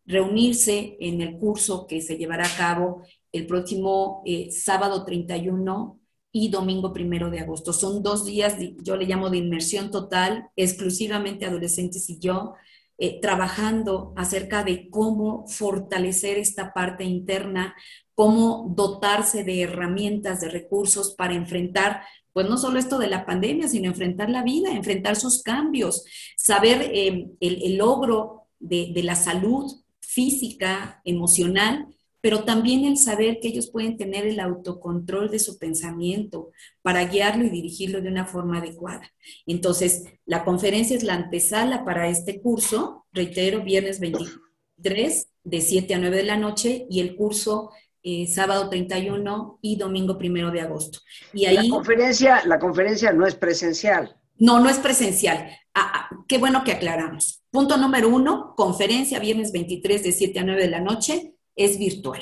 [0.07, 5.99] reunirse en el curso que se llevará a cabo el próximo eh, sábado 31
[6.31, 7.71] y domingo primero de agosto.
[7.71, 12.55] Son dos días, yo le llamo de inmersión total, exclusivamente adolescentes y yo,
[13.01, 17.73] eh, trabajando acerca de cómo fortalecer esta parte interna,
[18.13, 22.01] cómo dotarse de herramientas, de recursos para enfrentar,
[22.33, 26.03] pues no solo esto de la pandemia, sino enfrentar la vida, enfrentar sus cambios,
[26.35, 29.71] saber eh, el, logro de, de la salud
[30.01, 31.87] física, emocional,
[32.21, 36.51] pero también el saber que ellos pueden tener el autocontrol de su pensamiento
[36.81, 39.11] para guiarlo y dirigirlo de una forma adecuada.
[39.45, 45.99] Entonces, la conferencia es la antesala para este curso, reitero, viernes 23 de 7 a
[45.99, 50.99] 9 de la noche y el curso eh, sábado 31 y domingo 1 de agosto.
[51.33, 54.15] Y ahí, la, conferencia, la conferencia no es presencial.
[54.37, 55.49] No, no es presencial.
[55.73, 57.43] Ah, ah, qué bueno que aclaramos.
[57.51, 62.21] Punto número uno, conferencia viernes 23 de 7 a 9 de la noche, es virtual.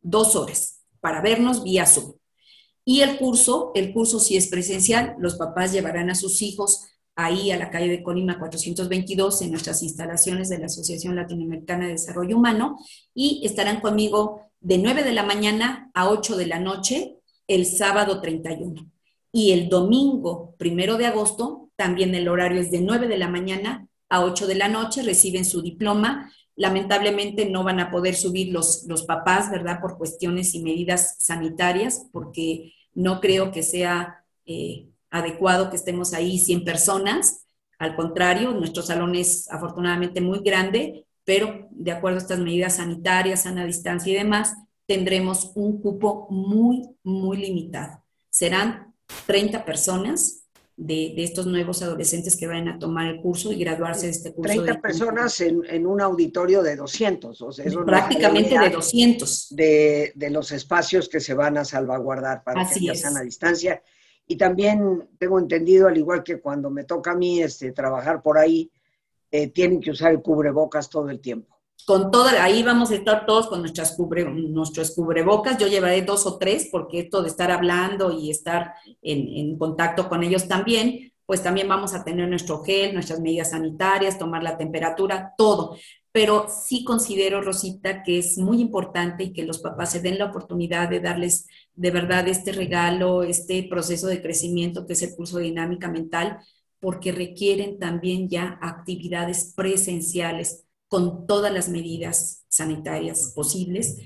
[0.00, 2.14] Dos horas para vernos vía Zoom.
[2.84, 7.50] Y el curso, el curso sí es presencial, los papás llevarán a sus hijos ahí
[7.50, 12.36] a la calle de Colima 422 en nuestras instalaciones de la Asociación Latinoamericana de Desarrollo
[12.36, 12.76] Humano
[13.14, 18.20] y estarán conmigo de 9 de la mañana a 8 de la noche el sábado
[18.20, 18.90] 31.
[19.32, 23.88] Y el domingo primero de agosto, también el horario es de 9 de la mañana
[24.08, 26.32] a 8 de la noche, reciben su diploma.
[26.56, 29.80] Lamentablemente no van a poder subir los, los papás, ¿verdad?
[29.80, 36.38] Por cuestiones y medidas sanitarias, porque no creo que sea eh, adecuado que estemos ahí
[36.38, 37.46] 100 personas.
[37.78, 43.42] Al contrario, nuestro salón es afortunadamente muy grande, pero de acuerdo a estas medidas sanitarias,
[43.42, 44.54] sana distancia y demás,
[44.86, 48.02] tendremos un cupo muy, muy limitado.
[48.30, 48.94] Serán
[49.26, 50.43] 30 personas
[50.76, 54.62] de, estos nuevos adolescentes que vayan a tomar el curso y graduarse de este curso.
[54.62, 59.54] 30 personas en, un auditorio de 200, o sea, prácticamente de 200.
[59.54, 63.82] De, de, los espacios que se van a salvaguardar para que haya sana distancia.
[64.26, 68.38] Y también tengo entendido, al igual que cuando me toca a mí este, trabajar por
[68.38, 68.70] ahí,
[69.30, 71.53] eh, tienen que usar el cubrebocas todo el tiempo
[71.86, 75.58] con toda, ahí vamos a estar todos con nuestras cubre, nuestros cubrebocas.
[75.58, 80.08] Yo llevaré dos o tres porque esto de estar hablando y estar en, en, contacto
[80.08, 84.56] con ellos también, pues también vamos a tener nuestro gel, nuestras medidas sanitarias, tomar la
[84.56, 85.76] temperatura, todo.
[86.10, 90.26] Pero sí considero, Rosita, que es muy importante y que los papás se den la
[90.26, 95.38] oportunidad de darles de verdad este regalo, este proceso de crecimiento que es el curso
[95.38, 96.38] de dinámica mental,
[96.78, 100.63] porque requieren también ya actividades presenciales
[100.94, 103.96] con todas las medidas sanitarias posibles,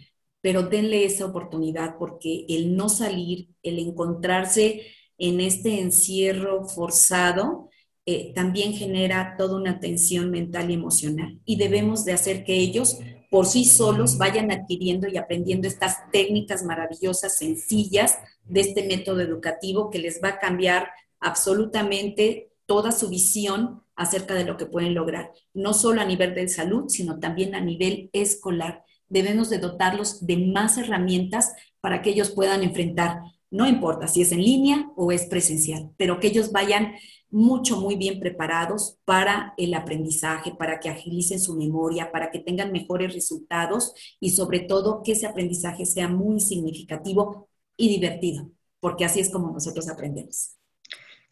[0.40, 4.86] pero denle esa oportunidad porque el no salir, el encontrarse
[5.18, 7.68] en este encierro forzado,
[8.06, 11.38] eh, también genera toda una tensión mental y emocional.
[11.44, 12.96] Y debemos de hacer que ellos
[13.30, 18.16] por sí solos vayan adquiriendo y aprendiendo estas técnicas maravillosas, sencillas
[18.46, 20.88] de este método educativo que les va a cambiar
[21.20, 26.46] absolutamente toda su visión acerca de lo que pueden lograr, no solo a nivel de
[26.48, 28.84] salud, sino también a nivel escolar.
[29.08, 34.32] Debemos de dotarlos de más herramientas para que ellos puedan enfrentar, no importa si es
[34.32, 36.92] en línea o es presencial, pero que ellos vayan
[37.30, 42.70] mucho, muy bien preparados para el aprendizaje, para que agilicen su memoria, para que tengan
[42.70, 47.48] mejores resultados y sobre todo que ese aprendizaje sea muy significativo
[47.78, 50.57] y divertido, porque así es como nosotros aprendemos.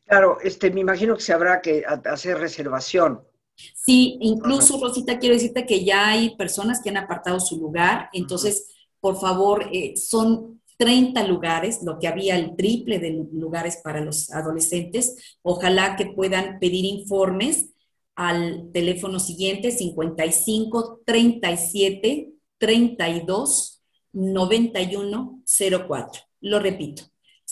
[0.07, 3.23] Claro, este, me imagino que se habrá que hacer reservación.
[3.75, 8.69] Sí, incluso, Rosita, quiero decirte que ya hay personas que han apartado su lugar, entonces,
[9.01, 14.31] por favor, eh, son 30 lugares, lo que había el triple de lugares para los
[14.31, 15.39] adolescentes.
[15.43, 17.71] Ojalá que puedan pedir informes
[18.15, 23.83] al teléfono siguiente, 55 37 32
[24.13, 25.43] 91
[25.89, 26.23] 04.
[26.41, 27.05] Lo repito,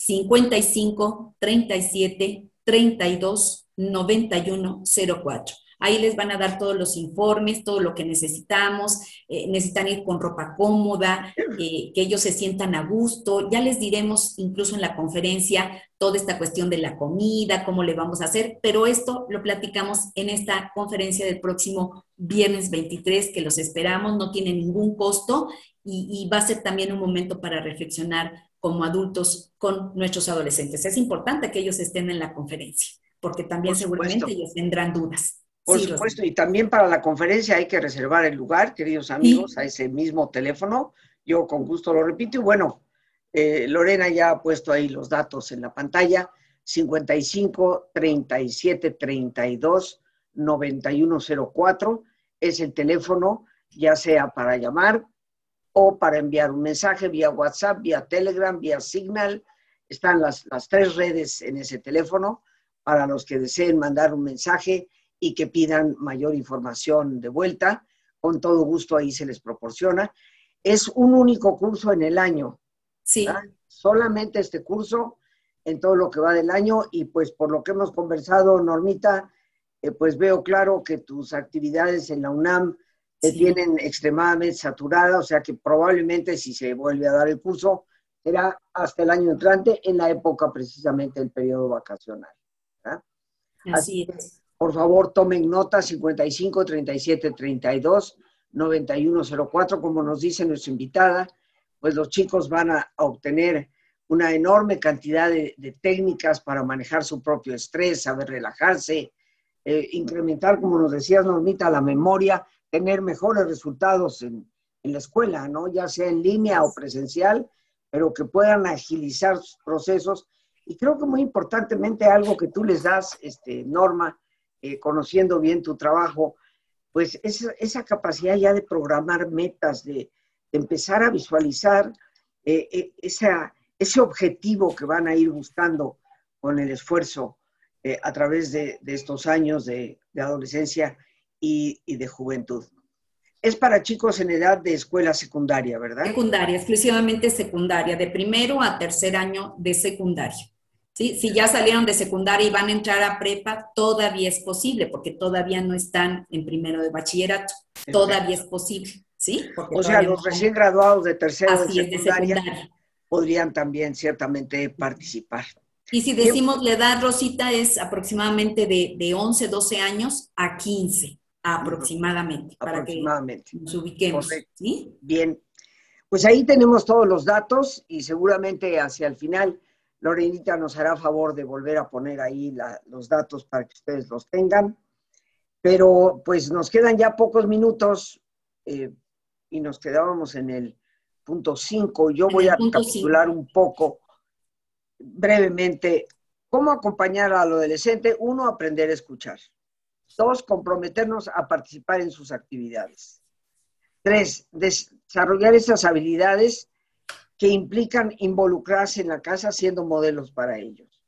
[0.06, 4.82] 55 37 32 91
[5.24, 5.56] 04.
[5.80, 9.00] Ahí les van a dar todos los informes, todo lo que necesitamos.
[9.28, 13.50] Eh, necesitan ir con ropa cómoda, eh, que ellos se sientan a gusto.
[13.50, 17.94] Ya les diremos incluso en la conferencia toda esta cuestión de la comida, cómo le
[17.94, 23.40] vamos a hacer, pero esto lo platicamos en esta conferencia del próximo viernes 23, que
[23.40, 25.48] los esperamos, no tiene ningún costo
[25.82, 28.32] y, y va a ser también un momento para reflexionar
[28.64, 30.86] como adultos con nuestros adolescentes.
[30.86, 35.44] Es importante que ellos estén en la conferencia, porque también seguramente ellos tendrán dudas.
[35.62, 39.64] Por supuesto, y también para la conferencia hay que reservar el lugar, queridos amigos, a
[39.64, 40.94] ese mismo teléfono.
[41.26, 42.38] Yo con gusto lo repito.
[42.38, 42.86] Y bueno,
[43.34, 46.30] eh, Lorena ya ha puesto ahí los datos en la pantalla.
[46.62, 50.00] 55 37 32
[50.32, 52.02] 9104
[52.40, 55.04] es el teléfono, ya sea para llamar
[55.74, 59.44] o para enviar un mensaje vía WhatsApp, vía Telegram, vía Signal.
[59.88, 62.42] Están las, las tres redes en ese teléfono
[62.84, 67.84] para los que deseen mandar un mensaje y que pidan mayor información de vuelta.
[68.20, 70.12] Con todo gusto ahí se les proporciona.
[70.62, 72.60] Es un único curso en el año.
[73.02, 73.26] Sí.
[73.66, 75.18] Solamente este curso
[75.64, 79.30] en todo lo que va del año y pues por lo que hemos conversado, Normita,
[79.82, 82.76] eh, pues veo claro que tus actividades en la UNAM
[83.32, 87.86] tienen extremadamente saturada, o sea que probablemente si se vuelve a dar el curso,
[88.22, 92.30] será hasta el año entrante, en la época precisamente del periodo vacacional.
[93.72, 94.42] Así, es.
[94.58, 98.18] Por favor, tomen nota 55 37 32
[98.52, 101.28] 9104, como nos dice nuestra invitada,
[101.80, 103.68] pues los chicos van a obtener
[104.08, 109.12] una enorme cantidad de, técnicas para manejar su propio estrés, saber relajarse,
[109.64, 114.50] eh, incrementar, como nos decías, Normita, la memoria, tener mejores resultados en,
[114.82, 115.68] en la escuela, ¿no?
[115.68, 117.48] Ya sea en línea o presencial,
[117.88, 120.26] pero que puedan agilizar sus procesos.
[120.66, 124.18] Y creo que muy importantemente algo que tú les das, este, Norma,
[124.60, 126.34] eh, conociendo bien tu trabajo,
[126.90, 130.10] pues esa, esa capacidad ya de programar metas, de,
[130.50, 131.92] empezar a visualizar
[132.44, 135.98] eh, eh, esa, ese objetivo que van a ir buscando
[136.40, 137.38] con el esfuerzo
[138.02, 140.96] a través de, de, estos años de, de adolescencia
[141.44, 142.64] y, y, de juventud.
[143.42, 146.06] Es para chicos en edad de escuela secundaria, ¿verdad?
[146.06, 150.50] Secundaria, exclusivamente secundaria, de primero a tercer año de secundaria.
[150.94, 151.18] ¿sí?
[151.20, 155.10] Si ya salieron de secundaria y van a entrar a prepa, todavía es posible, porque
[155.10, 157.52] todavía no están en primero de bachillerato.
[157.92, 159.50] Todavía es posible, ¿sí?
[159.56, 162.70] o sea, los recién graduados de tercero de secundaria,
[163.06, 165.44] podrían también ciertamente participar.
[165.92, 171.18] Y si decimos la edad, Rosita, es aproximadamente de, de 11, 12 años a 15,
[171.44, 174.28] aproximadamente, para que nos ubiquemos.
[174.54, 174.98] ¿sí?
[175.02, 175.38] Bien,
[176.08, 179.60] pues ahí tenemos todos los datos y seguramente hacia el final
[180.00, 184.28] Lorenita nos hará favor de volver a poner ahí los datos para que ustedes los
[184.28, 184.76] tengan.
[185.60, 188.20] Pero pues nos quedan ya pocos minutos
[188.64, 188.92] eh,
[189.50, 190.78] y nos quedábamos en el
[191.24, 192.10] punto 5.
[192.10, 194.00] Yo voy a recapitular un poco
[194.98, 196.06] brevemente
[196.48, 198.16] cómo acompañar al adolescente.
[198.18, 199.38] Uno, aprender a escuchar.
[200.16, 203.20] Dos, comprometernos a participar en sus actividades.
[204.02, 206.68] Tres, desarrollar esas habilidades
[207.38, 211.00] que implican involucrarse en la casa siendo modelos para ellos.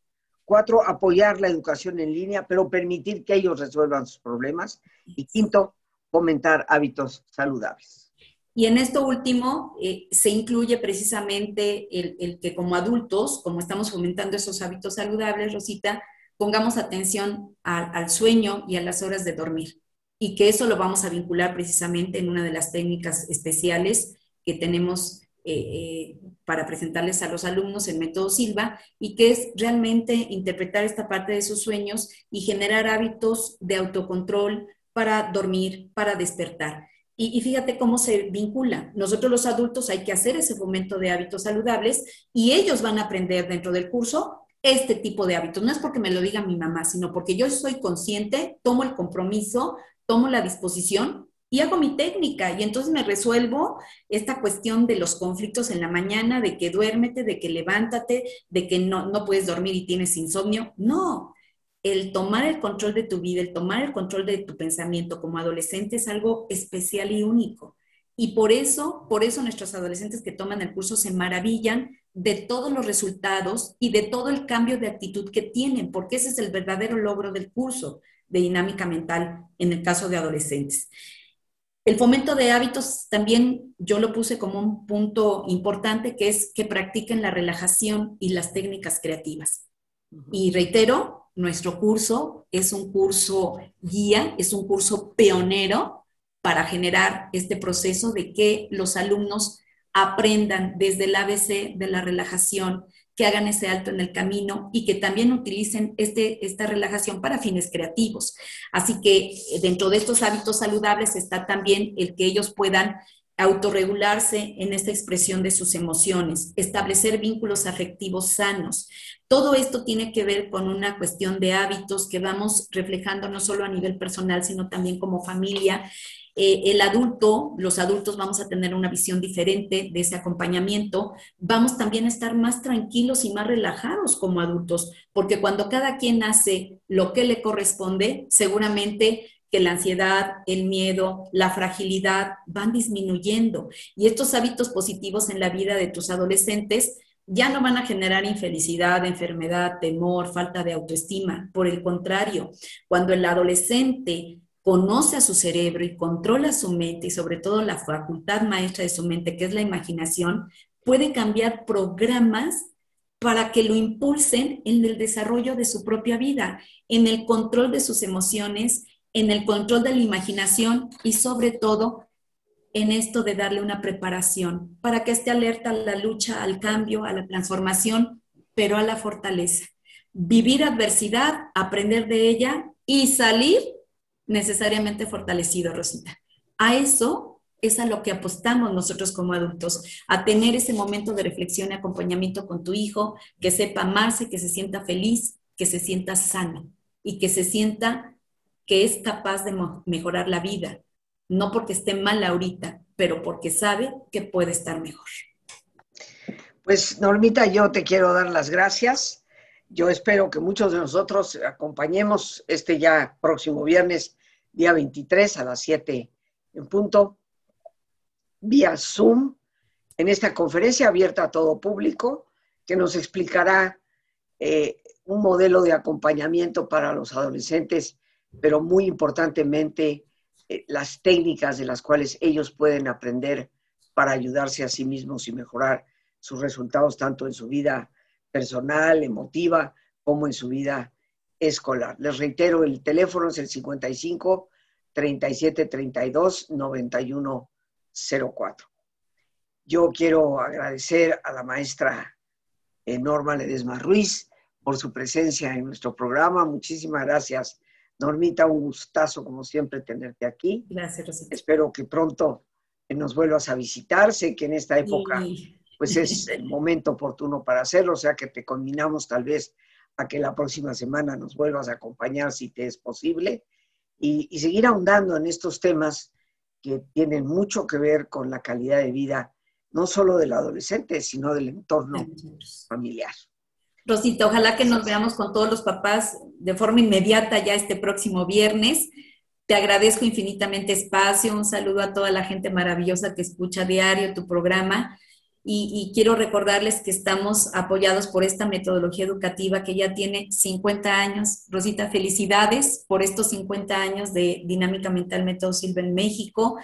[0.44, 4.80] Cuatro, apoyar la educación en línea, pero permitir que ellos resuelvan sus problemas.
[5.04, 5.74] Y quinto,
[6.10, 8.12] fomentar hábitos saludables.
[8.54, 14.36] Y en esto último eh, se incluye precisamente el, que como adultos, como estamos fomentando
[14.36, 16.02] esos hábitos saludables, Rosita,
[16.36, 19.80] pongamos atención al sueño y a las horas de dormir.
[20.18, 24.54] Y que eso lo vamos a vincular precisamente en una de las técnicas especiales que
[24.54, 30.84] tenemos eh, para presentarles a los alumnos el método Silva y que es realmente interpretar
[30.84, 36.88] esta parte de sus sueños y generar hábitos de autocontrol para dormir, para despertar.
[37.16, 38.92] Y, y, fíjate cómo se vincula.
[38.94, 43.04] Nosotros los adultos hay que hacer ese fomento de hábitos saludables y ellos van a
[43.04, 45.62] aprender dentro del curso este tipo de hábitos.
[45.62, 48.94] No es porque me lo diga mi mamá, sino porque yo soy consciente, tomo el
[48.94, 54.96] compromiso, tomo la disposición y hago mi técnica y entonces me resuelvo esta cuestión de
[54.96, 59.24] los conflictos en la mañana, de que duérmete, de que levántate, de que no, no
[59.24, 60.74] puedes dormir y tienes insomnio.
[60.76, 61.34] No,
[61.82, 65.38] el tomar el control de tu vida, el tomar el control de tu pensamiento como
[65.38, 67.75] adolescente es algo especial y único.
[68.16, 72.72] Y por eso, por eso nuestros adolescentes que toman el curso se maravillan de todos
[72.72, 76.50] los resultados y de todo el cambio de actitud que tienen, porque ese es el
[76.50, 80.88] verdadero logro del curso de dinámica mental en el caso de adolescentes.
[81.84, 86.64] El fomento de hábitos también yo lo puse como un punto importante, que es que
[86.64, 89.68] practiquen la relajación y las técnicas creativas.
[90.32, 96.05] Y reitero, nuestro curso es un curso guía, es un curso pionero
[96.46, 99.58] para generar este proceso de que los alumnos
[99.92, 102.84] aprendan desde el ABC de la relajación,
[103.16, 107.40] que hagan ese alto en el camino y que también utilicen este, esta relajación para
[107.40, 108.36] fines creativos.
[108.70, 112.94] Así que eh, dentro de estos hábitos saludables está también el que ellos puedan
[113.36, 118.88] autorregularse en esta expresión de sus emociones, establecer vínculos afectivos sanos.
[119.26, 123.64] Todo esto tiene que ver con una cuestión de hábitos que vamos reflejando no solo
[123.64, 125.90] a nivel personal, sino también como familia
[126.38, 131.78] eh, el adulto, los adultos vamos a tener una visión diferente de ese acompañamiento, vamos
[131.78, 136.78] también a estar más tranquilos y más relajados como adultos, porque cuando cada quien hace
[136.88, 143.70] lo que le corresponde, seguramente que la ansiedad, el miedo, la fragilidad van disminuyendo.
[143.94, 148.24] Y estos hábitos positivos en la vida de tus adolescentes ya no van a generar
[148.24, 151.50] infelicidad, enfermedad, temor, falta de autoestima.
[151.52, 152.50] Por el contrario,
[152.88, 157.78] cuando el adolescente conoce a su cerebro y controla su mente y sobre todo la
[157.78, 160.50] facultad maestra de su mente, que es la imaginación,
[160.82, 162.72] puede cambiar programas
[163.20, 167.78] para que lo impulsen en el desarrollo de su propia vida, en el control de
[167.78, 172.08] sus emociones, en el control de la imaginación y sobre todo
[172.72, 177.04] en esto de darle una preparación para que esté alerta a la lucha, al cambio,
[177.04, 178.20] a la transformación,
[178.56, 179.66] pero a la fortaleza.
[180.12, 183.75] Vivir adversidad, aprender de ella y salir
[184.26, 186.18] necesariamente fortalecido, Rosita.
[186.58, 191.22] A eso es a lo que apostamos nosotros como adultos, a tener ese momento de
[191.22, 195.80] reflexión y acompañamiento con tu hijo, que sepa amarse, que se sienta feliz, que se
[195.80, 196.68] sienta sano
[197.02, 198.14] y que se sienta
[198.66, 199.54] que es capaz de
[199.86, 200.80] mejorar la vida,
[201.28, 205.06] no porque esté mal ahorita, pero porque sabe que puede estar mejor.
[206.64, 209.24] Pues Normita, yo te quiero dar las gracias.
[209.68, 214.16] Yo espero que muchos de nosotros acompañemos este ya próximo viernes,
[214.52, 216.10] día 23 a las 7
[216.54, 217.18] en punto,
[218.40, 219.34] vía Zoom,
[219.96, 222.26] en esta conferencia abierta a todo público,
[222.64, 223.78] que nos explicará
[224.38, 227.98] eh, un modelo de acompañamiento para los adolescentes,
[228.40, 230.06] pero muy importantemente
[230.48, 233.50] eh, las técnicas de las cuales ellos pueden aprender
[233.94, 235.84] para ayudarse a sí mismos y mejorar
[236.20, 237.90] sus resultados tanto en su vida
[238.38, 239.74] personal, emotiva,
[240.04, 240.92] como en su vida
[241.38, 241.96] escolar.
[241.98, 244.48] Les reitero, el teléfono es el 55
[244.92, 247.50] 37 32 91
[247.92, 248.68] 04.
[249.64, 252.16] Yo quiero agradecer a la maestra
[252.86, 254.30] Norma Ledesma Ruiz
[254.62, 256.44] por su presencia en nuestro programa.
[256.44, 257.60] Muchísimas gracias,
[257.98, 258.46] Normita.
[258.46, 260.64] Un gustazo, como siempre, tenerte aquí.
[260.68, 261.34] Gracias, Rosita.
[261.34, 262.44] Espero que pronto
[262.88, 264.12] nos vuelvas a visitar.
[264.12, 265.20] Sé que en esta época
[265.78, 269.54] pues es el momento oportuno para hacerlo, o sea que te combinamos tal vez
[269.96, 273.44] a que la próxima semana nos vuelvas a acompañar si te es posible
[273.98, 276.12] y, y seguir ahondando en estos temas
[276.62, 279.32] que tienen mucho que ver con la calidad de vida,
[279.70, 282.06] no solo del adolescente, sino del entorno
[282.68, 283.12] familiar.
[283.84, 288.26] Rosita, ojalá que nos veamos con todos los papás de forma inmediata ya este próximo
[288.26, 288.90] viernes.
[289.46, 294.26] Te agradezco infinitamente espacio, un saludo a toda la gente maravillosa que escucha diario tu
[294.26, 294.98] programa
[295.48, 301.44] y, quiero recordarles que estamos apoyados por esta metodología educativa que ya tiene 50 años.
[301.48, 306.58] Rosita, felicidades por estos 50 años de Dinámica Mental Método Silva en México.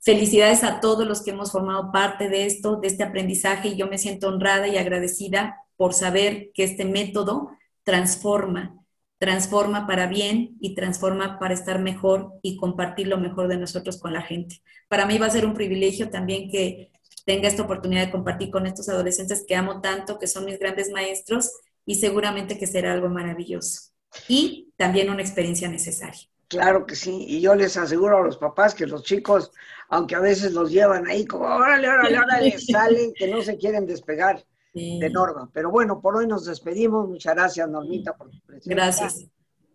[0.00, 3.86] Felicidades a todos los que hemos formado parte de esto, de este aprendizaje, y yo
[3.86, 7.50] me siento honrada y agradecida por saber que este método
[7.84, 8.76] transforma,
[9.18, 14.12] transforma para bien y transforma para estar mejor y compartir lo mejor de nosotros con
[14.12, 14.62] la gente.
[14.88, 16.90] Para mí va a ser un privilegio también que
[17.26, 20.90] tenga esta oportunidad de compartir con estos adolescentes que amo tanto, que son mis grandes
[20.90, 21.50] maestros
[21.84, 23.90] y seguramente que será algo maravilloso
[24.28, 26.22] y también una experiencia necesaria.
[26.48, 29.50] Claro que sí, y yo les aseguro a los papás que los chicos,
[29.88, 33.84] aunque a veces los llevan ahí como, órale, órale, órale, salen, que no se quieren
[33.84, 35.50] despegar de Norma.
[35.52, 37.08] Pero bueno, por hoy nos despedimos.
[37.08, 38.74] Muchas gracias, Normita, por tu presencia.
[38.74, 39.26] Gracias.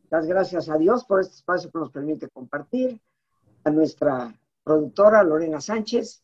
[0.09, 3.01] Las gracias a Dios por este espacio que nos permite compartir,
[3.63, 4.33] a nuestra
[4.63, 6.23] productora Lorena Sánchez